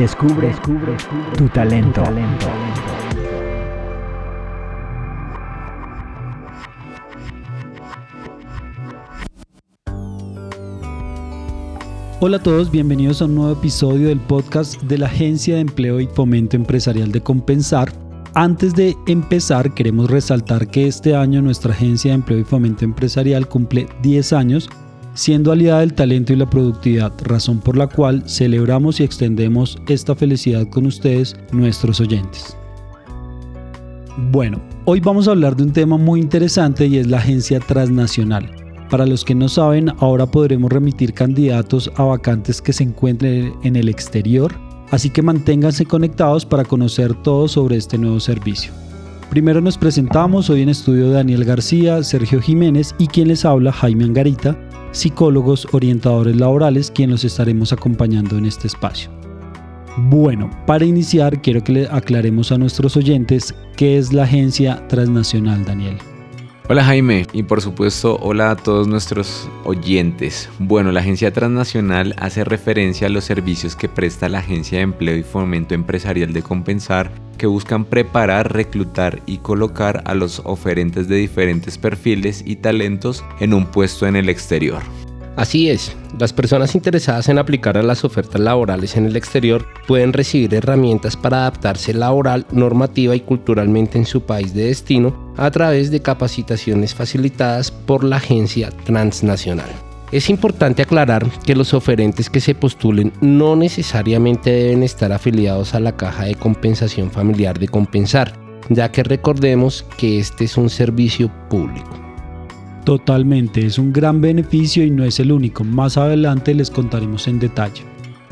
[0.00, 0.96] Descubre, descubre,
[1.36, 2.02] tu talento.
[12.18, 16.00] Hola a todos, bienvenidos a un nuevo episodio del podcast de la Agencia de Empleo
[16.00, 17.92] y Fomento Empresarial de Compensar.
[18.32, 23.46] Antes de empezar, queremos resaltar que este año nuestra Agencia de Empleo y Fomento Empresarial
[23.46, 24.70] cumple 10 años
[25.14, 30.14] siendo aliada del talento y la productividad, razón por la cual celebramos y extendemos esta
[30.14, 32.56] felicidad con ustedes, nuestros oyentes.
[34.30, 38.50] Bueno, hoy vamos a hablar de un tema muy interesante y es la agencia transnacional.
[38.90, 43.76] Para los que no saben, ahora podremos remitir candidatos a vacantes que se encuentren en
[43.76, 44.52] el exterior,
[44.90, 48.72] así que manténganse conectados para conocer todo sobre este nuevo servicio.
[49.30, 54.02] Primero nos presentamos hoy en estudio Daniel García, Sergio Jiménez y quien les habla Jaime
[54.02, 54.58] Angarita,
[54.92, 59.10] psicólogos orientadores laborales, quien los estaremos acompañando en este espacio.
[59.96, 65.64] Bueno, para iniciar quiero que le aclaremos a nuestros oyentes qué es la agencia transnacional,
[65.64, 65.96] Daniel.
[66.70, 70.48] Hola Jaime y por supuesto hola a todos nuestros oyentes.
[70.60, 75.16] Bueno, la Agencia Transnacional hace referencia a los servicios que presta la Agencia de Empleo
[75.16, 81.16] y Fomento Empresarial de Compensar que buscan preparar, reclutar y colocar a los oferentes de
[81.16, 84.80] diferentes perfiles y talentos en un puesto en el exterior.
[85.40, 90.12] Así es, las personas interesadas en aplicar a las ofertas laborales en el exterior pueden
[90.12, 95.90] recibir herramientas para adaptarse laboral, normativa y culturalmente en su país de destino a través
[95.90, 99.70] de capacitaciones facilitadas por la agencia transnacional.
[100.12, 105.80] Es importante aclarar que los oferentes que se postulen no necesariamente deben estar afiliados a
[105.80, 108.34] la caja de compensación familiar de compensar,
[108.68, 111.99] ya que recordemos que este es un servicio público.
[112.90, 115.62] Totalmente, es un gran beneficio y no es el único.
[115.62, 117.84] Más adelante les contaremos en detalle.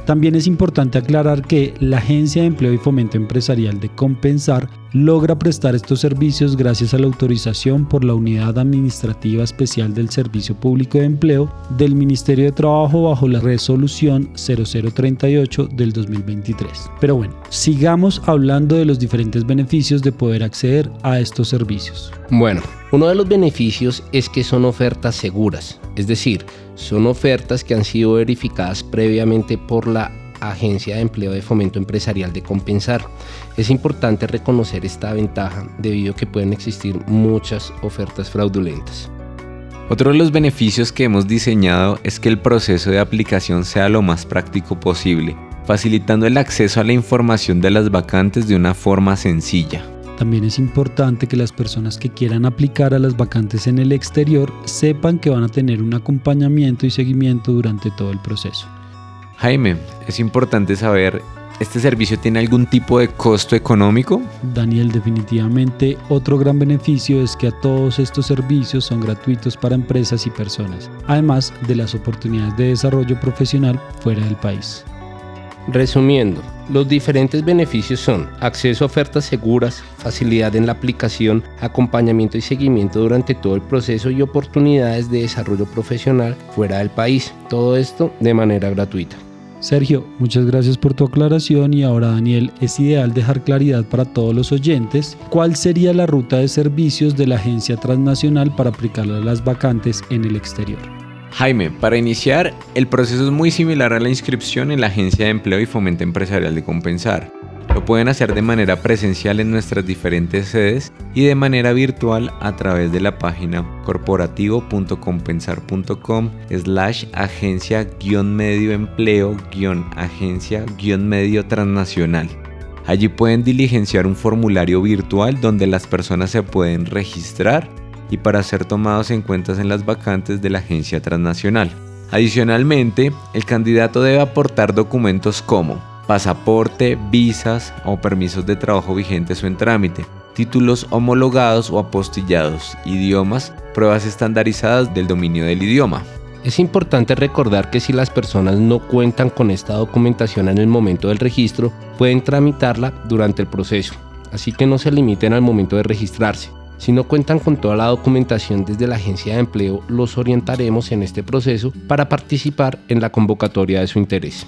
[0.09, 5.39] También es importante aclarar que la Agencia de Empleo y Fomento Empresarial de Compensar logra
[5.39, 10.97] prestar estos servicios gracias a la autorización por la Unidad Administrativa Especial del Servicio Público
[10.97, 16.71] de Empleo del Ministerio de Trabajo bajo la resolución 0038 del 2023.
[17.03, 22.11] Pero bueno, sigamos hablando de los diferentes beneficios de poder acceder a estos servicios.
[22.31, 22.63] Bueno,
[22.93, 26.47] uno de los beneficios es que son ofertas seguras, es decir,
[26.79, 32.33] son ofertas que han sido verificadas previamente por la Agencia de Empleo de Fomento Empresarial
[32.33, 33.05] de Compensar.
[33.57, 39.11] Es importante reconocer esta ventaja debido a que pueden existir muchas ofertas fraudulentas.
[39.91, 44.01] Otro de los beneficios que hemos diseñado es que el proceso de aplicación sea lo
[44.01, 49.17] más práctico posible, facilitando el acceso a la información de las vacantes de una forma
[49.17, 49.85] sencilla.
[50.19, 54.53] También es importante que las personas que quieran aplicar a las vacantes en el exterior
[54.65, 58.67] sepan que van a tener un acompañamiento y seguimiento durante todo el proceso.
[59.37, 59.77] Jaime,
[60.09, 61.23] es importante saber,
[61.61, 64.21] ¿este servicio tiene algún tipo de costo económico?
[64.55, 70.27] Daniel, definitivamente otro gran beneficio es que a todos estos servicios son gratuitos para empresas
[70.27, 74.85] y personas, además de las oportunidades de desarrollo profesional fuera del país.
[75.71, 76.41] Resumiendo,
[76.71, 83.01] los diferentes beneficios son acceso a ofertas seguras, facilidad en la aplicación, acompañamiento y seguimiento
[83.01, 87.35] durante todo el proceso y oportunidades de desarrollo profesional fuera del país.
[87.51, 89.17] Todo esto de manera gratuita.
[89.61, 94.35] Sergio, muchas gracias por tu aclaración y ahora Daniel, es ideal dejar claridad para todos
[94.35, 99.45] los oyentes cuál sería la ruta de servicios de la agencia transnacional para aplicar las
[99.45, 100.98] vacantes en el exterior.
[101.33, 105.31] Jaime, para iniciar, el proceso es muy similar a la inscripción en la Agencia de
[105.31, 107.31] Empleo y Fomento Empresarial de Compensar.
[107.75, 112.55] Lo pueden hacer de manera presencial en nuestras diferentes sedes y de manera virtual a
[112.57, 122.31] través de la página corporativo.compensar.com slash agencia-medio empleo-agencia-medio transnacional.
[122.87, 127.69] Allí pueden diligenciar un formulario virtual donde las personas se pueden registrar
[128.11, 131.71] y para ser tomados en cuenta en las vacantes de la agencia transnacional.
[132.11, 139.47] Adicionalmente, el candidato debe aportar documentos como pasaporte, visas o permisos de trabajo vigentes o
[139.47, 146.03] en trámite, títulos homologados o apostillados, idiomas, pruebas estandarizadas del dominio del idioma.
[146.45, 151.09] Es importante recordar que si las personas no cuentan con esta documentación en el momento
[151.09, 153.93] del registro, pueden tramitarla durante el proceso,
[154.33, 156.58] así que no se limiten al momento de registrarse.
[156.79, 161.03] Si no cuentan con toda la documentación desde la agencia de empleo, los orientaremos en
[161.03, 164.47] este proceso para participar en la convocatoria de su interés.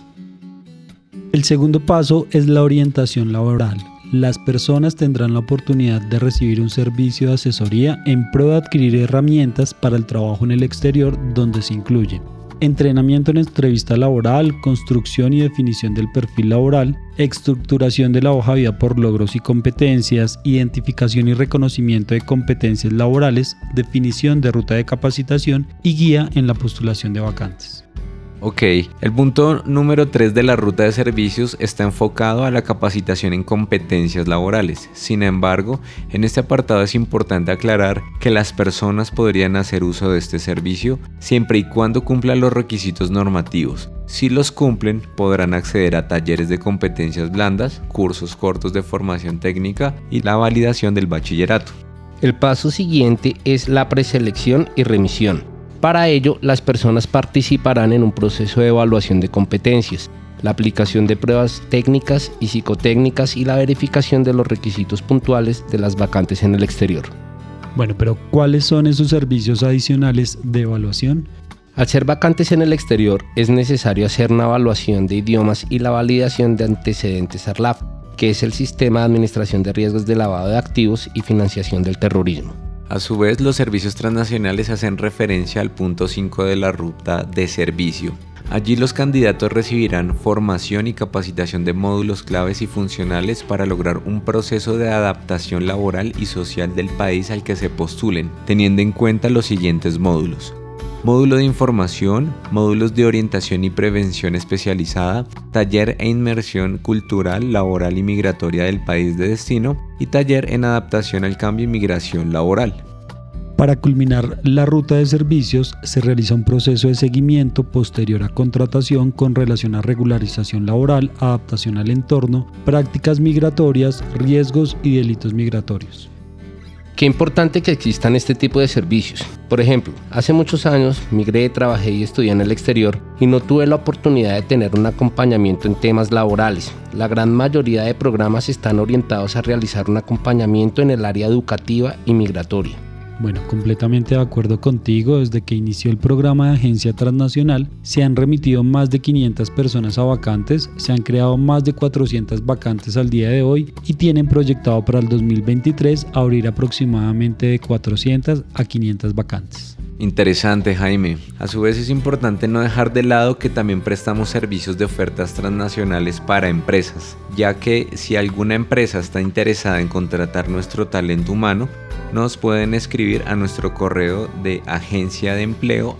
[1.32, 3.76] El segundo paso es la orientación laboral.
[4.12, 8.96] Las personas tendrán la oportunidad de recibir un servicio de asesoría en pro de adquirir
[8.96, 15.32] herramientas para el trabajo en el exterior donde se incluyen entrenamiento en entrevista laboral, construcción
[15.32, 20.38] y definición del perfil laboral, estructuración de la hoja de vida por logros y competencias,
[20.44, 26.54] identificación y reconocimiento de competencias laborales, definición de ruta de capacitación y guía en la
[26.54, 27.84] postulación de vacantes.
[28.42, 33.34] Ok, el punto número 3 de la ruta de servicios está enfocado a la capacitación
[33.34, 34.88] en competencias laborales.
[34.94, 35.78] Sin embargo,
[36.08, 40.98] en este apartado es importante aclarar que las personas podrían hacer uso de este servicio
[41.18, 43.90] siempre y cuando cumplan los requisitos normativos.
[44.06, 49.94] Si los cumplen, podrán acceder a talleres de competencias blandas, cursos cortos de formación técnica
[50.10, 51.72] y la validación del bachillerato.
[52.22, 55.49] El paso siguiente es la preselección y remisión.
[55.80, 60.10] Para ello, las personas participarán en un proceso de evaluación de competencias,
[60.42, 65.78] la aplicación de pruebas técnicas y psicotécnicas y la verificación de los requisitos puntuales de
[65.78, 67.04] las vacantes en el exterior.
[67.76, 71.28] Bueno, pero ¿cuáles son esos servicios adicionales de evaluación?
[71.76, 75.90] Al ser vacantes en el exterior, es necesario hacer una evaluación de idiomas y la
[75.90, 77.80] validación de antecedentes ARLAF,
[78.18, 81.96] que es el Sistema de Administración de Riesgos de Lavado de Activos y Financiación del
[81.96, 82.69] Terrorismo.
[82.90, 87.46] A su vez, los servicios transnacionales hacen referencia al punto 5 de la ruta de
[87.46, 88.14] servicio.
[88.50, 94.22] Allí los candidatos recibirán formación y capacitación de módulos claves y funcionales para lograr un
[94.22, 99.30] proceso de adaptación laboral y social del país al que se postulen, teniendo en cuenta
[99.30, 100.52] los siguientes módulos
[101.02, 108.02] módulo de información, módulos de orientación y prevención especializada, taller e inmersión cultural, laboral y
[108.02, 112.84] migratoria del país de destino y taller en adaptación al cambio y migración laboral.
[113.56, 119.10] Para culminar la ruta de servicios se realiza un proceso de seguimiento posterior a contratación
[119.10, 126.09] con relación a regularización laboral, adaptación al entorno, prácticas migratorias, riesgos y delitos migratorios.
[127.00, 129.24] Qué importante que existan este tipo de servicios.
[129.48, 133.66] Por ejemplo, hace muchos años migré, trabajé y estudié en el exterior y no tuve
[133.66, 136.70] la oportunidad de tener un acompañamiento en temas laborales.
[136.92, 141.96] La gran mayoría de programas están orientados a realizar un acompañamiento en el área educativa
[142.04, 142.76] y migratoria.
[143.20, 145.18] Bueno, completamente de acuerdo contigo.
[145.18, 149.98] Desde que inició el programa de agencia transnacional, se han remitido más de 500 personas
[149.98, 154.26] a vacantes, se han creado más de 400 vacantes al día de hoy y tienen
[154.26, 159.76] proyectado para el 2023 abrir aproximadamente de 400 a 500 vacantes.
[159.98, 161.18] Interesante Jaime.
[161.38, 165.34] A su vez es importante no dejar de lado que también prestamos servicios de ofertas
[165.34, 171.68] transnacionales para empresas, ya que si alguna empresa está interesada en contratar nuestro talento humano,
[172.12, 175.96] nos pueden escribir a nuestro correo de agencia de empleo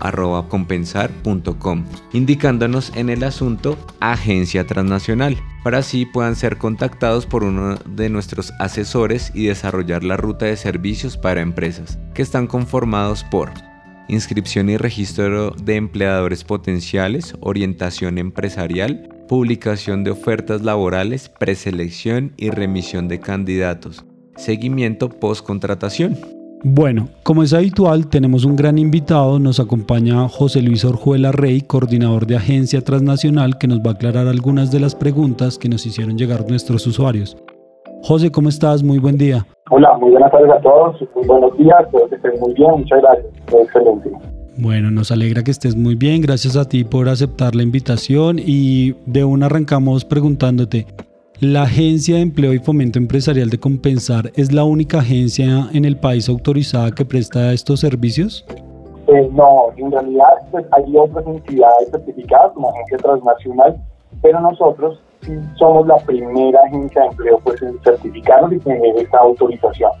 [0.49, 8.09] compensar.com, indicándonos en el asunto agencia transnacional, para así puedan ser contactados por uno de
[8.09, 13.51] nuestros asesores y desarrollar la ruta de servicios para empresas, que están conformados por
[14.07, 23.07] inscripción y registro de empleadores potenciales, orientación empresarial, publicación de ofertas laborales, preselección y remisión
[23.07, 24.03] de candidatos,
[24.41, 26.17] seguimiento post-contratación.
[26.63, 29.39] Bueno, como es habitual, tenemos un gran invitado.
[29.39, 34.27] Nos acompaña José Luis Orjuela Rey, coordinador de Agencia Transnacional, que nos va a aclarar
[34.27, 37.35] algunas de las preguntas que nos hicieron llegar nuestros usuarios.
[38.03, 38.83] José, ¿cómo estás?
[38.83, 39.45] Muy buen día.
[39.71, 40.97] Hola, muy buenas tardes a todos.
[41.15, 42.71] Muy buenos días, espero que estén muy bien.
[42.77, 43.25] Muchas gracias.
[43.47, 44.11] Excelente.
[44.57, 46.21] Bueno, nos alegra que estés muy bien.
[46.21, 50.85] Gracias a ti por aceptar la invitación y de una arrancamos preguntándote,
[51.41, 55.97] ¿La Agencia de Empleo y Fomento Empresarial de Compensar es la única agencia en el
[55.97, 58.45] país autorizada que presta estos servicios?
[59.07, 63.75] Eh, no, en realidad pues, hay otras entidades certificadas como agencia transnacional,
[64.21, 64.99] pero nosotros
[65.55, 69.91] somos la primera agencia de empleo pues, en certificarnos y tener esta autorización.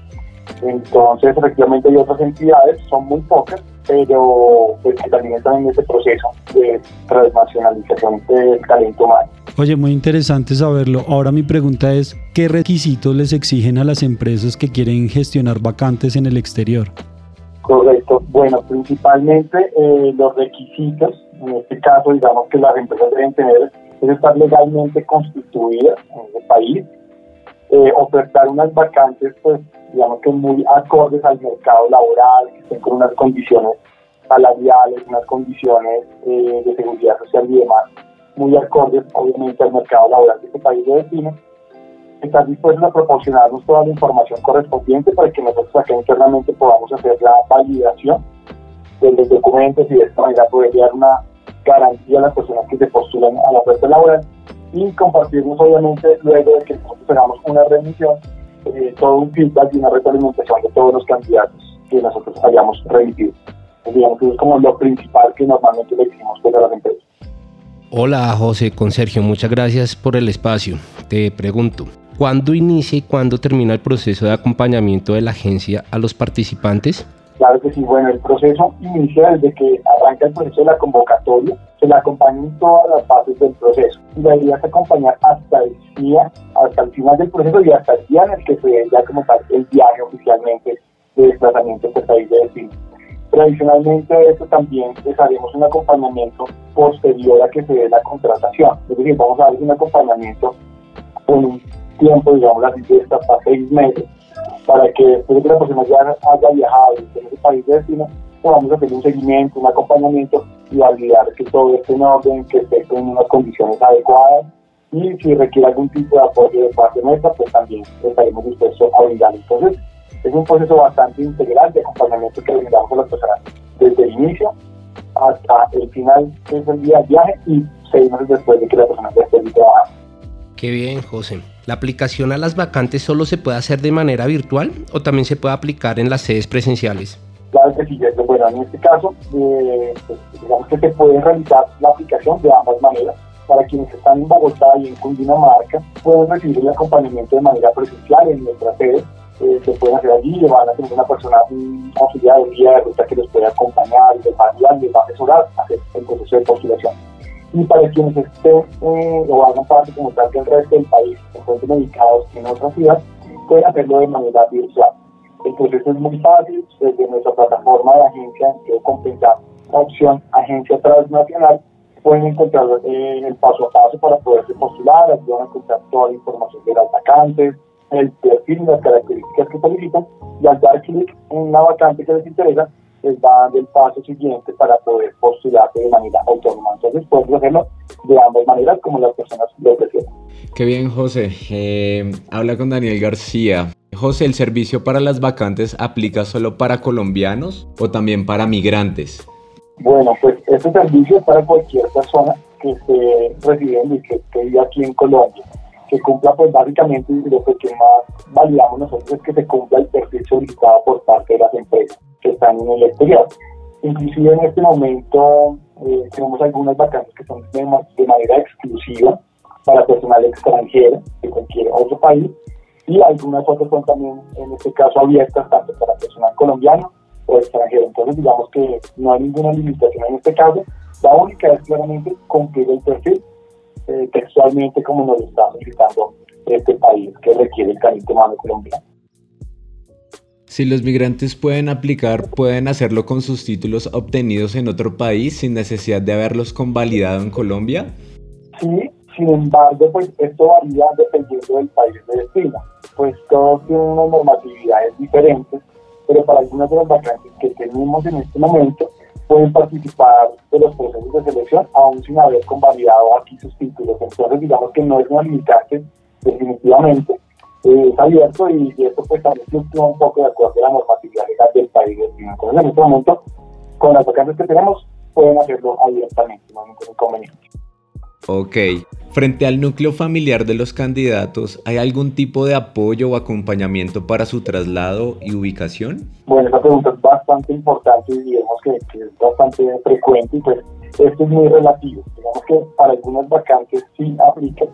[0.61, 6.29] Entonces, efectivamente hay otras entidades, son muy pocas, pero pues, también están en ese proceso
[6.53, 9.29] de transnacionalización del talento humano.
[9.57, 11.01] Oye, muy interesante saberlo.
[11.09, 16.15] Ahora mi pregunta es, ¿qué requisitos les exigen a las empresas que quieren gestionar vacantes
[16.15, 16.87] en el exterior?
[17.63, 18.23] Correcto.
[18.29, 23.71] Bueno, principalmente eh, los requisitos, en este caso digamos que las empresas deben tener
[24.01, 26.85] es estar legalmente constituidas en el país,
[27.71, 29.59] eh, ofertar unas vacantes, pues,
[29.93, 33.77] digamos que muy acordes al mercado laboral, que estén con unas condiciones
[34.27, 37.83] salariales, unas condiciones eh, de seguridad social y demás,
[38.35, 41.35] muy acordes, obviamente, al mercado laboral de este país de destino.
[42.21, 47.17] Estar dispuestos a proporcionarnos toda la información correspondiente para que nosotros acá internamente podamos hacer
[47.21, 48.23] la validación
[49.01, 51.23] de los documentos y de esta manera poder dar una
[51.65, 54.21] garantía a las personas que se postulan a la oferta laboral
[54.73, 58.15] y compartirnos obviamente luego de que nosotros una remisión,
[58.65, 63.33] eh, todo un feedback y una retroalimentación de todos los candidatos que nosotros hayamos remitido.
[63.93, 67.03] digamos que es como lo principal que normalmente le decimos pues, a las empresas.
[67.89, 70.77] Hola José, con Sergio, muchas gracias por el espacio.
[71.09, 71.85] Te pregunto,
[72.17, 77.05] ¿cuándo inicia y cuándo termina el proceso de acompañamiento de la agencia a los participantes?
[77.41, 81.57] Claro que sí, bueno, el proceso inicia desde que arranca el proceso de la convocatoria,
[81.79, 83.99] se le acompañan todas las fases del proceso.
[84.15, 87.95] Y la idea es acompañar hasta el día, hasta el final del proceso y hasta
[87.95, 90.79] el día en el que se ya como tal el viaje oficialmente
[91.15, 92.69] de desplazamiento por país de destino.
[93.31, 96.45] Tradicionalmente a esto también les haremos un acompañamiento
[96.75, 98.77] posterior a que se dé la contratación.
[98.87, 100.53] Es decir, vamos a dar un acompañamiento
[101.25, 101.61] con un
[101.97, 104.05] tiempo, digamos así, de hasta seis meses
[104.65, 108.07] para que después de que la persona ya haya viajado en ese país de destino,
[108.41, 112.85] podamos hacer un seguimiento, un acompañamiento y validar que todo esté en orden, que esté
[112.91, 114.45] en unas condiciones adecuadas
[114.91, 119.03] y si requiere algún tipo de apoyo de parte nuestra, pues también estaremos dispuestos a
[119.03, 119.33] brindar.
[119.33, 119.79] Entonces,
[120.23, 123.39] es un proceso bastante integral de acompañamiento que brindamos a las personas
[123.79, 124.53] desde el inicio
[125.15, 128.75] hasta el final, que es el día del viaje, y seis meses después de que
[128.75, 130.01] la persona ya esté trabajando.
[130.57, 131.41] Qué bien, José.
[131.67, 135.35] ¿La aplicación a las vacantes solo se puede hacer de manera virtual o también se
[135.35, 137.19] puede aplicar en las sedes presenciales?
[137.51, 141.89] Claro que sí, bueno, en este caso, eh, pues, digamos que se puede realizar la
[141.89, 143.15] aplicación de ambas maneras.
[143.47, 148.27] Para quienes están en Bogotá y en Cundinamarca, pueden recibir el acompañamiento de manera presencial
[148.29, 149.03] en nuestra sede.
[149.41, 152.81] Eh, se pueden hacer allí, van a tener una persona, un auxiliar, un guía de
[152.81, 156.05] ruta que los puede acompañar, les va a guiar, les va a asesorar, hacer el
[156.05, 157.10] proceso de postulación
[157.53, 161.39] y para quienes estén eh, o hagan parte como tal del resto del país, se
[161.39, 163.01] encuentren ubicados en otra ciudad,
[163.47, 164.91] pueden hacerlo de manera virtual.
[165.43, 169.37] El proceso es muy fácil, desde nuestra plataforma de agencia, quiero compensar
[169.71, 171.61] opción agencia transnacional,
[172.03, 176.13] pueden encontrar eh, el paso a paso para poderse postular, ayudan a encontrar toda la
[176.13, 177.55] información de las vacantes,
[177.91, 180.07] el perfil, las características que solicitan,
[180.41, 182.69] y al dar clic en la vacante que les interesa,
[183.03, 186.71] les va dando el paso siguiente para poder postularse de manera autónoma.
[186.75, 187.67] Entonces podemos hacerlo
[188.05, 190.13] de ambas maneras como las personas lo prefieran.
[190.55, 191.29] Qué bien, José.
[191.49, 193.69] Eh, habla con Daniel García.
[193.95, 199.27] José, ¿el servicio para las vacantes aplica solo para colombianos o también para migrantes?
[199.79, 204.83] Bueno, pues este servicio es para cualquier persona que esté residiendo y que esté aquí
[204.83, 205.43] en Colombia
[205.91, 210.25] que cumpla pues básicamente lo que más validamos nosotros es que se cumpla el perfil
[210.25, 213.27] solicitado por parte de las empresas que están en el exterior.
[213.83, 219.19] Inclusive en este momento eh, tenemos algunas vacantes que son de, manera exclusiva
[219.65, 222.31] para personal extranjero de cualquier otro país
[222.87, 226.89] y algunas otras son también en este caso abiertas tanto para personal colombiano
[227.25, 227.87] o extranjero.
[227.87, 230.63] Entonces digamos que no hay ninguna limitación en este caso.
[231.03, 233.21] La única es claramente cumplir el perfil
[233.87, 238.83] eh, textualmente como nos está solicitando este país que requiere el caliente humano colombiano.
[240.45, 245.53] Si los migrantes pueden aplicar, pueden hacerlo con sus títulos obtenidos en otro país sin
[245.53, 247.85] necesidad de haberlos convalidado en Colombia.
[248.59, 252.59] Sí, sin embargo, pues esto varía dependiendo del país de destino.
[252.97, 255.61] Pues todos tienen unas normatividades diferentes,
[256.07, 258.89] pero para algunas de las vacantes que tenemos en este momento,
[259.31, 263.95] pueden participar de los procesos de selección aún sin haber convalidado aquí sus títulos.
[264.01, 265.85] Entonces, digamos que no es una limitante,
[266.21, 267.13] definitivamente,
[267.63, 271.25] eh, es abierto y, esto pues también fluctúa un poco de acuerdo a la normatividad
[271.29, 271.97] legal del país.
[272.17, 273.23] Entonces en este momento,
[273.77, 277.60] con las vacantes que tenemos, pueden hacerlo abiertamente, no hay ningún inconveniente.
[278.27, 278.55] Ok.
[279.11, 284.25] Frente al núcleo familiar de los candidatos, ¿hay algún tipo de apoyo o acompañamiento para
[284.25, 286.09] su traslado y ubicación?
[286.27, 290.59] Bueno, esa pregunta es bastante importante y digamos que, que es bastante frecuente y pues
[290.93, 292.03] esto es muy relativo.
[292.15, 294.65] Digamos que para algunas vacantes sí aplica,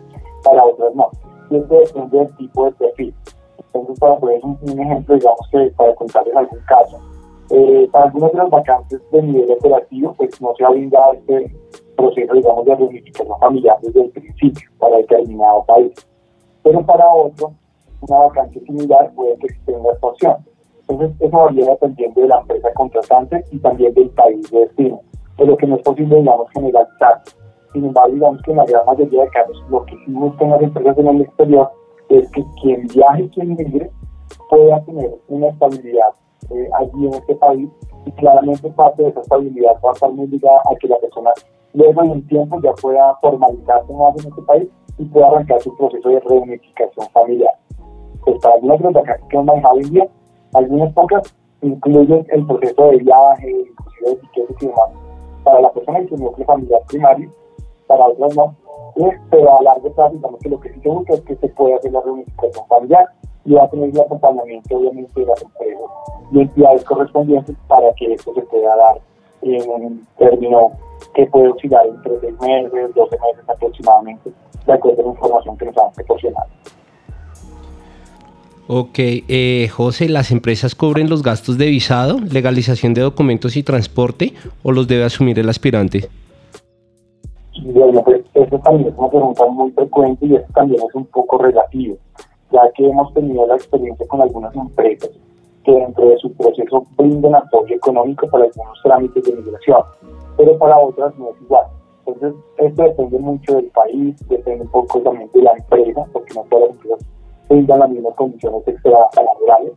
[0.44, 1.10] para otras no
[1.48, 3.14] siempre depende del tipo de perfil.
[3.58, 6.98] Entonces, para poner un, ejemplo, digamos que para contarles algún caso,
[7.50, 11.54] eh, para algunas de las vacantes de nivel operativo, pues no se ha brindado este
[11.98, 15.92] proceso, digamos, de reunificación familiar desde el principio para determinado país.
[16.62, 17.52] Pero para otro,
[18.08, 20.36] una vacante similar puede que tenga esta opción.
[20.88, 25.00] Entonces, eso varía dependiendo de la empresa contratante y también del país de destino.
[25.36, 27.20] Pero que no es posible, digamos, generalizar.
[27.72, 30.62] Sin embargo, digamos que en la gran mayoría de casos, lo que sí buscan las
[30.62, 31.70] empresas en el exterior
[32.08, 33.90] es que quien viaje y quien migre
[34.48, 36.08] pueda tener una estabilidad
[36.50, 37.68] eh, allí en este país
[38.06, 41.30] y claramente parte de esa estabilidad va a estar muy ligada a que la persona
[41.74, 45.76] luego de un tiempo ya pueda formalizarse más en este país y pueda arrancar su
[45.76, 47.54] proceso de reunificación familiar.
[48.24, 50.08] Pues para algunas de las vacantes que hemos manejado hoy día,
[50.54, 54.90] algunas pocas incluyen el proceso de viaje, inclusive de etiquetas y demás,
[55.44, 57.30] para la persona y su núcleo familiar primario
[57.88, 58.54] para otras no.
[59.30, 61.76] pero a largo plazo, digamos que lo que sí se busca es que se pueda
[61.76, 63.08] hacer la reunificación familiar
[63.44, 65.90] y va a tener el acompañamiento obviamente de las empresas
[66.30, 69.00] y entidades correspondientes para que esto se pueda dar
[69.42, 70.72] en un término
[71.14, 74.30] que puede oscilar entre 6 meses, 12 meses aproximadamente,
[74.66, 76.46] de acuerdo a la información que nos han proporcionado.
[78.70, 84.34] Ok, eh, José, ¿las empresas cubren los gastos de visado, legalización de documentos y transporte
[84.62, 86.08] o los debe asumir el aspirante?
[87.62, 91.38] Bueno, pues eso también es una pregunta muy frecuente y eso también es un poco
[91.38, 91.96] relativo,
[92.52, 95.10] ya que hemos tenido la experiencia con algunas empresas
[95.68, 99.82] que dentro de su proceso brindan apoyo económico para algunos trámites de migración,
[100.38, 101.66] pero para otras no es igual.
[102.06, 106.42] Entonces, esto depende mucho del país, depende un poco también de la empresa, porque no
[106.48, 107.06] todas las empresas
[107.50, 109.72] brindan las mismas condiciones extralaborales.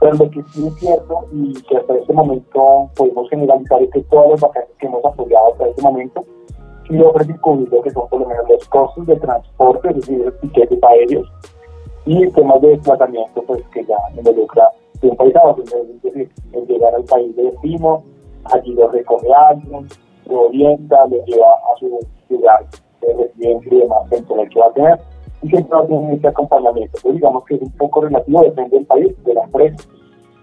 [0.00, 4.00] Pero lo que sí es cierto y que hasta este momento podemos generalizar es que
[4.04, 6.24] todas las vacantes que hemos apoyado hasta este momento
[6.88, 10.24] sí ofrecen cubrir lo que son por lo menos los costos de transporte, es decir,
[10.24, 11.30] los tiquetes aéreos
[12.06, 14.70] y temas de desplazamiento pues que ya involucra
[15.02, 18.02] es decir, el llegar al país de destino,
[18.44, 19.88] allí lo recoge alguien,
[20.26, 22.66] lo orienta, lo lleva a su lugar
[23.00, 24.98] de residencia y demás del que va a tener
[25.42, 26.98] y siempre va a tener este acompañamiento.
[27.02, 29.88] Pues digamos que es un poco relativo, depende del país, de la empresa,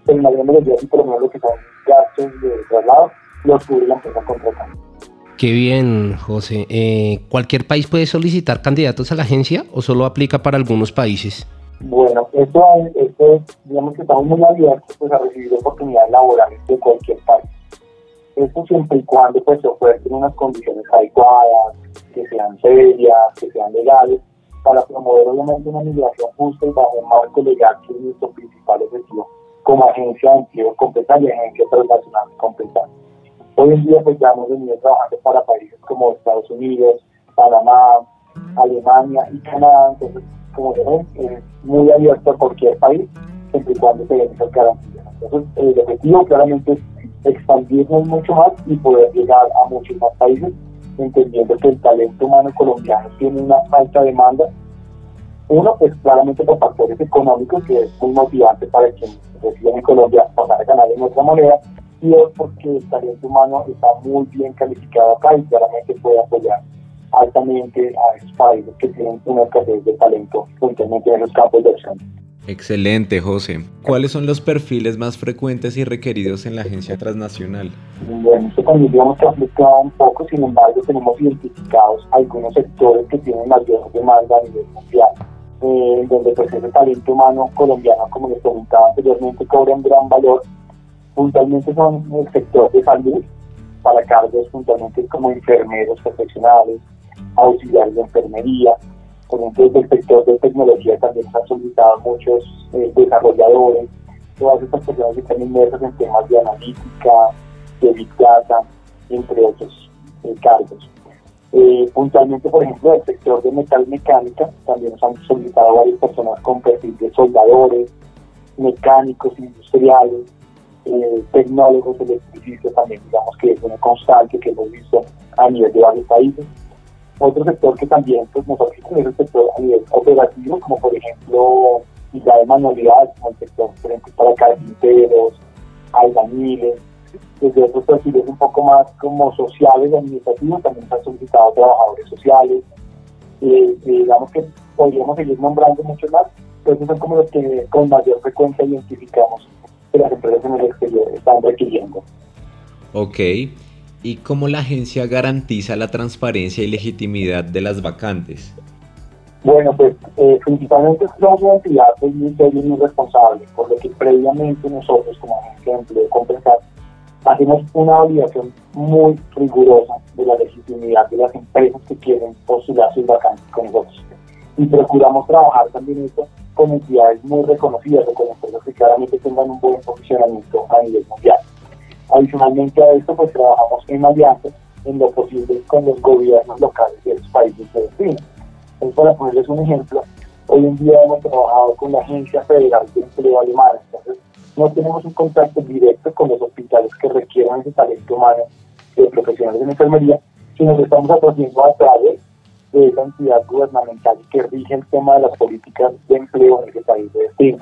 [0.04, 1.50] pero en la gran mayoría, por lo menos lo que son
[1.86, 3.10] gastos de traslado,
[3.44, 4.78] los cubre la empresa contratante.
[5.36, 6.66] Qué bien, José.
[6.70, 11.46] Eh, ¿Cualquier país puede solicitar candidatos a la agencia o solo aplica para algunos países?
[11.80, 12.64] Bueno, esto,
[12.94, 17.44] esto digamos que estamos muy abiertos pues, a recibir oportunidades laborales de cualquier país.
[18.34, 21.76] Esto siempre y cuando pues, se oferten unas condiciones adecuadas,
[22.14, 24.20] que sean serias, que sean legales,
[24.62, 28.82] para promover obviamente una migración justa y bajo un marco legal que es nuestro principal
[28.82, 29.28] objetivo
[29.62, 32.84] como agencia de empleo completar y agencia transnacional completar.
[33.56, 37.04] Hoy en día pues ya hemos venido trabajando para países como Estados Unidos,
[37.34, 38.00] Panamá,
[38.56, 40.22] Alemania y Canadá, entonces
[40.54, 43.08] como ven es muy abierto a cualquier país
[43.50, 45.06] siempre y cuando se den esas garantías.
[45.20, 46.80] Entonces el objetivo claramente es
[47.24, 50.52] expandirnos mucho más y poder llegar a muchos más países
[50.98, 54.46] entendiendo que el talento humano colombiano tiene una alta demanda.
[55.48, 60.26] Uno, pues claramente por factores económicos, que es muy motivante para quienes residen en Colombia
[60.34, 61.60] pasar a ganar en otra moneda,
[62.00, 66.62] y dos, porque el talento humano está muy bien calificado acá y claramente puede apoyar
[67.12, 71.70] altamente a esos países que tienen una escasez de talento, puntualmente en los campos de
[71.70, 71.98] acción.
[72.48, 73.58] Excelente, José.
[73.82, 77.72] ¿Cuáles son los perfiles más frecuentes y requeridos en la agencia transnacional?
[78.22, 83.04] Bueno, esto también digamos que ha fluctuado un poco, sin embargo tenemos identificados algunos sectores
[83.08, 85.08] que tienen mayor demanda a nivel mundial,
[85.60, 90.42] eh, donde pues ese talento humano colombiano, como les comentaba anteriormente, cobra un gran valor.
[91.16, 93.24] Puntualmente son el sector de salud,
[93.86, 96.80] para cargos puntualmente como enfermeros profesionales,
[97.36, 98.72] auxiliares de enfermería,
[99.28, 103.88] por ejemplo, del sector de tecnología también se han solicitado muchos eh, desarrolladores,
[104.40, 107.12] todas estas personas que están inmersas en temas de analítica,
[107.80, 108.62] de Big Data,
[109.08, 109.90] entre otros
[110.24, 110.90] eh, cargos.
[111.52, 116.40] Eh, puntualmente, por ejemplo, del sector de metal mecánica, también nos han solicitado varias personas
[116.40, 117.94] con perfil de soldadores,
[118.56, 120.32] mecánicos industriales,
[121.32, 125.02] tecnólogos electricistas también, digamos que es una constante que hemos visto
[125.36, 126.46] a nivel de varios países.
[127.18, 130.94] Otro sector que también pues, nos afecta es el sector a nivel operativo, como por
[130.94, 131.82] ejemplo
[132.24, 135.34] la de manualidades, como el sector, por ejemplo, para carpinteros,
[135.92, 136.78] albañiles,
[137.40, 142.64] desde otros perfiles un poco más como sociales administrativos, también se han solicitado trabajadores sociales,
[143.42, 144.44] eh, digamos que
[144.76, 146.26] podríamos seguir nombrando muchos más,
[146.64, 149.46] pero esos son como los que con mayor frecuencia identificamos
[149.96, 152.02] que las empresas en el exterior están requiriendo.
[152.92, 153.18] Ok,
[154.02, 158.54] y cómo la agencia garantiza la transparencia y legitimidad de las vacantes.
[159.44, 164.68] Bueno, pues eh, principalmente somos una entidad muy seria y responsable, por lo que previamente
[164.68, 166.58] nosotros como agencia de empleo compensar
[167.24, 173.04] hacemos una validación muy rigurosa de la legitimidad de las empresas que quieren postular sus
[173.06, 174.04] vacantes con nosotros.
[174.56, 176.26] Y procuramos trabajar también esto
[176.56, 181.04] con entidades muy reconocidas o con empresas que claramente tengan un buen posicionamiento a nivel
[181.06, 181.36] mundial.
[182.10, 184.54] Adicionalmente a esto, pues trabajamos en alianzas
[184.86, 188.16] en lo posible con los gobiernos locales de los países de destino.
[188.74, 190.02] Entonces, para ponerles un ejemplo,
[190.46, 194.22] hoy en día hemos trabajado con la Agencia Federal de Empleo Alemana, entonces
[194.56, 198.44] no tenemos un contacto directo con los hospitales que requieran ese talento humano
[198.96, 200.20] de profesionales de enfermería,
[200.56, 202.05] sino que estamos atrayendo a través
[202.80, 206.82] de esa entidad gubernamental que rige el tema de las políticas de empleo en ese
[206.82, 207.58] país de destino.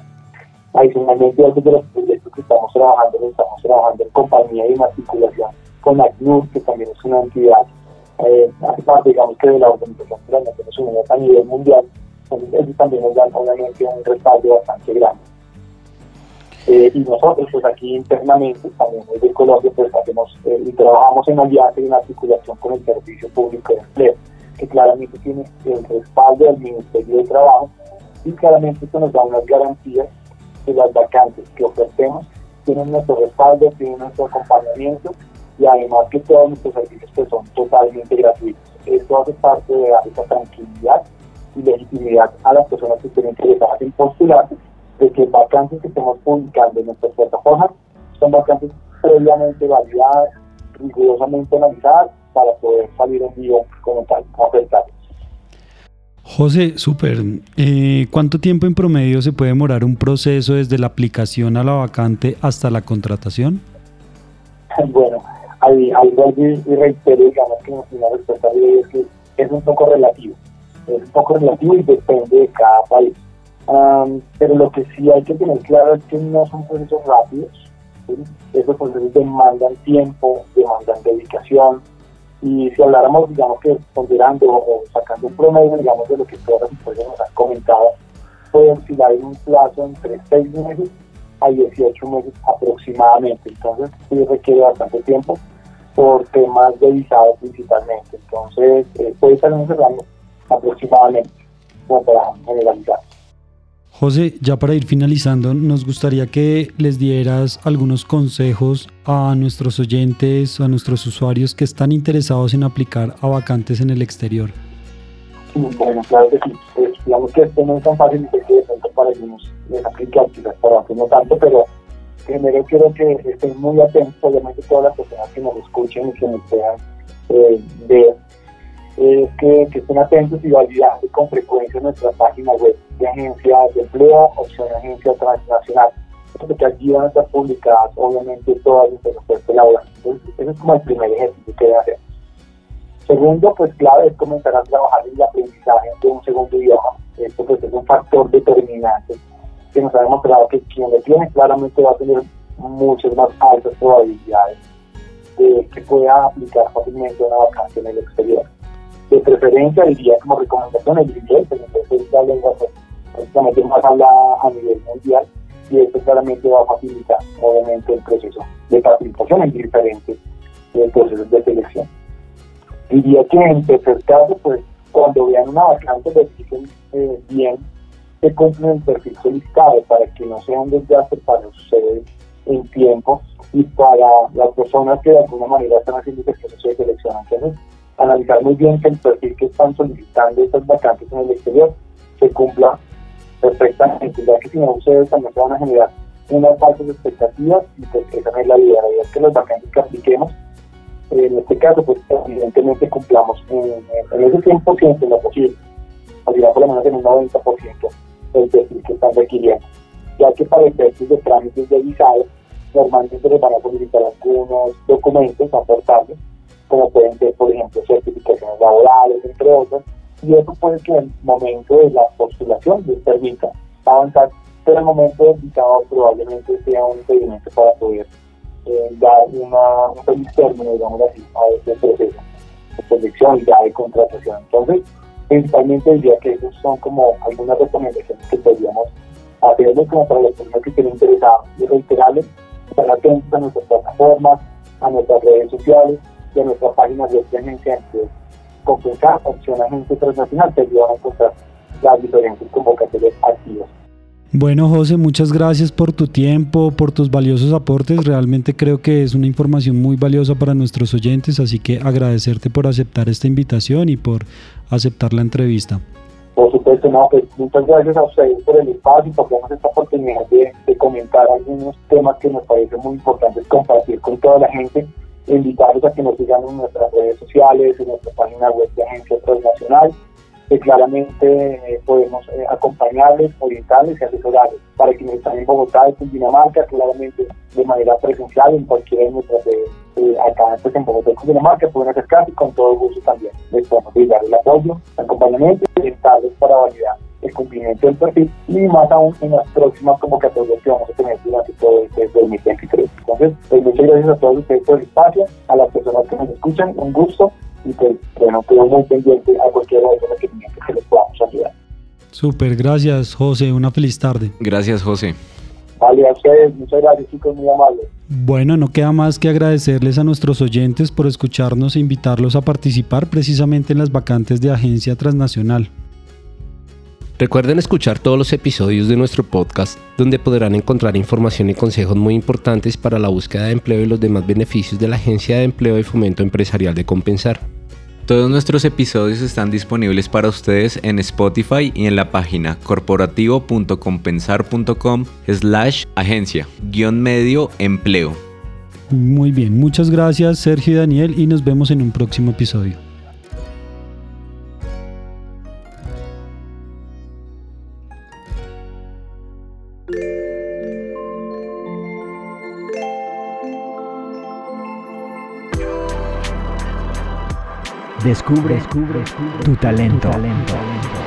[0.75, 5.51] Adicionalmente, otro de los proyectos que estamos trabajando, estamos trabajando en compañía de matriculación
[5.83, 7.67] con ACNUR, que también es una entidad,
[8.27, 11.85] eh, hace parte, digamos, que de la Organización de las Naciones Unidas a nivel mundial,
[12.31, 15.23] ellos también nos dan obviamente un respaldo bastante grande.
[16.67, 21.39] Eh, y nosotros pues aquí internamente también desde Colombia pues hacemos eh, y trabajamos en
[21.39, 24.15] alianza y en articulación con el Servicio Público de Empleo,
[24.59, 27.71] que claramente tiene el respaldo del Ministerio de Trabajo
[28.25, 30.09] y claramente esto nos da unas garantías
[30.67, 32.27] de las vacantes que ofrecemos
[32.65, 35.13] tienen nuestro respaldo, tienen nuestro acompañamiento
[35.59, 38.63] y además que todos nuestros servicios pues, son totalmente gratuitos.
[38.87, 41.03] Esto hace parte de esa tranquilidad
[41.57, 44.49] y legitimidad a las personas que estén interesadas en postular
[44.99, 47.71] de que vacantes que estemos publicando en nuestras plataformas
[48.19, 48.71] son vacantes
[49.03, 50.31] previamente validadas,
[50.79, 54.25] rigurosamente analizadas para poder salir en vivo como tal.
[56.37, 57.19] José, súper.
[57.57, 61.73] Eh, ¿Cuánto tiempo en promedio se puede demorar un proceso desde la aplicación a la
[61.73, 63.61] vacante hasta la contratación?
[64.89, 65.23] Bueno,
[65.61, 66.13] ahí, ahí
[66.67, 70.35] y reitero, digamos que una respuesta es que es un poco relativo.
[70.89, 73.15] Es un poco relativo y depende de cada país.
[74.39, 77.71] pero lo que sí hay que tener claro es que no son procesos rápidos.
[78.53, 81.81] Esos procesos demandan tiempo, demandan dedicación,
[82.45, 86.71] y si habláramos, digamos que ponderando o sacando un promedio, digamos, de lo que todas
[86.71, 87.93] las nos han comentado,
[88.53, 90.91] puede oscilar en un plazo entre 6 meses
[91.41, 93.49] a 18 meses aproximadamente.
[93.49, 95.39] Entonces, sí requiere bastante tiempo
[95.95, 98.19] por temas de visado principalmente.
[98.23, 100.05] Entonces, eh, puede estar en un rango
[100.51, 101.31] aproximadamente,
[101.89, 102.99] como para generalizar.
[104.01, 110.61] José, ya para ir finalizando, nos gustaría que les dieras algunos consejos a nuestros oyentes,
[110.61, 114.51] a nuestros usuarios que están interesados en aplicar a vacantes en el exterior.
[115.55, 116.53] Bueno, claro que sí.
[116.75, 119.87] Pues, digamos que esto no es tan fácil de que de pronto para algunos les
[119.87, 121.65] aplica, quizás para otros no tanto, pero
[122.27, 126.27] primero quiero que estén muy atentos, obviamente todas las personas que nos escuchen y que
[126.27, 126.77] nos puedan
[127.29, 128.17] eh, ver
[128.97, 134.31] es que, estén atentos y validando con frecuencia nuestra página web de agencia de empleo,
[134.37, 135.89] opción agencia transnacional,
[136.39, 139.91] porque allí van a estar publicadas obviamente todas las ofertas laborales.
[139.97, 141.99] Entonces, ese es como el primer ejercicio que debe hacer.
[143.07, 146.91] Segundo, pues clave es comenzar a trabajar en el aprendizaje de un segundo idioma.
[147.19, 149.15] Esto pues es un factor determinante
[149.73, 152.23] que nos ha demostrado que quien lo tiene claramente va a tener
[152.57, 154.59] muchas más altas probabilidades
[155.37, 158.47] de que pueda aplicar fácilmente una vacancia en el exterior
[159.15, 162.55] de preferencia diría como recomendación el inglés, el es la lengua
[163.13, 165.25] prácticamente más hablada a nivel mundial
[165.71, 170.19] y esto claramente va a facilitar obviamente el proceso de facilitación en diferentes
[170.75, 171.89] eh, procesos de selección.
[172.91, 174.61] Diría que en tercer caso, pues
[174.93, 177.57] cuando vean una vacante verifiquen eh, bien
[178.21, 182.05] que cumplen el perfil solicitado para que no sea un desgaste para ustedes
[182.47, 183.21] en tiempo
[183.53, 187.17] y para las personas que de alguna manera están haciendo el proceso de selección.
[187.31, 187.61] Entonces,
[187.99, 191.75] analizar muy bien que el perfil que están solicitando estas vacantes en el exterior
[192.19, 192.79] se cumpla
[193.41, 195.91] perfectamente, ya que si no ustedes también van a generar
[196.31, 199.71] unas falsas expectativas y pues esa es la idea, la idea es que las vacantes
[199.71, 200.33] que apliquemos,
[201.11, 205.57] en este caso pues evidentemente cumplamos en, ese 100% en lo posible,
[206.25, 207.89] o por lo menos en un 90%
[208.33, 209.67] del perfil que están requiriendo,
[210.19, 212.25] ya que para efectos de trámites de visado
[212.75, 216.19] normalmente les van a solicitar algunos documentos aportables
[216.69, 219.83] como pueden ser, por ejemplo, certificaciones laborales, entre otras,
[220.23, 223.51] y eso puede que en el momento de la postulación les permita
[223.85, 224.31] avanzar,
[224.65, 228.07] pero el momento del visado probablemente sea un impedimento para poder
[228.67, 232.19] eh, dar una, un feliz término, digamos así, a este proceso
[232.77, 234.39] de selección ya de contratación.
[234.45, 234.83] Entonces,
[235.29, 238.89] principalmente diría que esas son como algunas recomendaciones que podríamos
[239.43, 242.27] hacerles como para las personas que estén interesadas y reiterarles,
[242.71, 244.41] estar atentos a nuestras plataformas,
[244.81, 246.01] a nuestras redes sociales,
[246.35, 248.09] de nuestra página de agencia de
[248.65, 251.33] compensar opción agente transnacional te ayudan a encontrar
[251.83, 253.69] las diferentes convocatorias activas.
[254.37, 258.05] Bueno, José, muchas gracias por tu tiempo, por tus valiosos aportes.
[258.05, 262.67] Realmente creo que es una información muy valiosa para nuestros oyentes, así que agradecerte por
[262.67, 264.23] aceptar esta invitación y por
[264.71, 265.79] aceptar la entrevista.
[266.35, 269.69] Por supuesto, no, pues muchas gracias a ustedes por el espacio y por darnos esta
[269.69, 274.49] oportunidad de, de comentar algunos temas que nos parecen muy importantes compartir con toda la
[274.49, 274.85] gente
[275.27, 279.19] invitarlos a que nos sigan en nuestras redes sociales, en nuestra página web de Agencia
[279.25, 279.93] Transnacional,
[280.49, 284.61] que claramente eh, podemos eh, acompañarles, orientarles y asesorarles.
[284.77, 289.11] Para quienes están en Bogotá y en Dinamarca, claramente de manera presencial en cualquiera de
[289.13, 289.71] nuestras redes.
[289.97, 293.67] Eh, acá pues, en Bogotá y Dinamarca pueden acercarse y con todo gusto también les
[293.69, 298.61] podemos dar el apoyo, el acompañamiento y orientarles para validar el cumplimiento del perfil y
[298.69, 302.91] más aún en las próximas convocatorias que vamos a tener durante todo este 2023.
[302.99, 306.29] Entonces, pues muchas gracias a todos ustedes por el espacio, a las personas que nos
[306.29, 307.33] escuchan, un gusto
[307.65, 311.53] y pues bueno, quedo muy pendiente a cualquier otro requerimiento que les podamos ayudar.
[312.11, 314.31] Súper, gracias José, una feliz tarde.
[314.41, 315.15] Gracias José.
[315.81, 317.87] Vale, a ustedes, muchas gracias chicos, muy amables.
[318.09, 323.09] Bueno, no queda más que agradecerles a nuestros oyentes por escucharnos e invitarlos a participar
[323.09, 325.71] precisamente en las vacantes de Agencia Transnacional.
[327.17, 332.13] Recuerden escuchar todos los episodios de nuestro podcast, donde podrán encontrar información y consejos muy
[332.15, 335.79] importantes para la búsqueda de empleo y los demás beneficios de la Agencia de Empleo
[335.79, 337.39] y Fomento Empresarial de Compensar.
[338.07, 345.85] Todos nuestros episodios están disponibles para ustedes en Spotify y en la página corporativo.compensar.com slash
[345.95, 348.17] agencia guion medio empleo.
[348.91, 352.77] Muy bien, muchas gracias Sergio y Daniel y nos vemos en un próximo episodio.
[368.05, 369.03] Descubre, descubre
[369.43, 370.11] tu talento.
[370.11, 371.04] talento.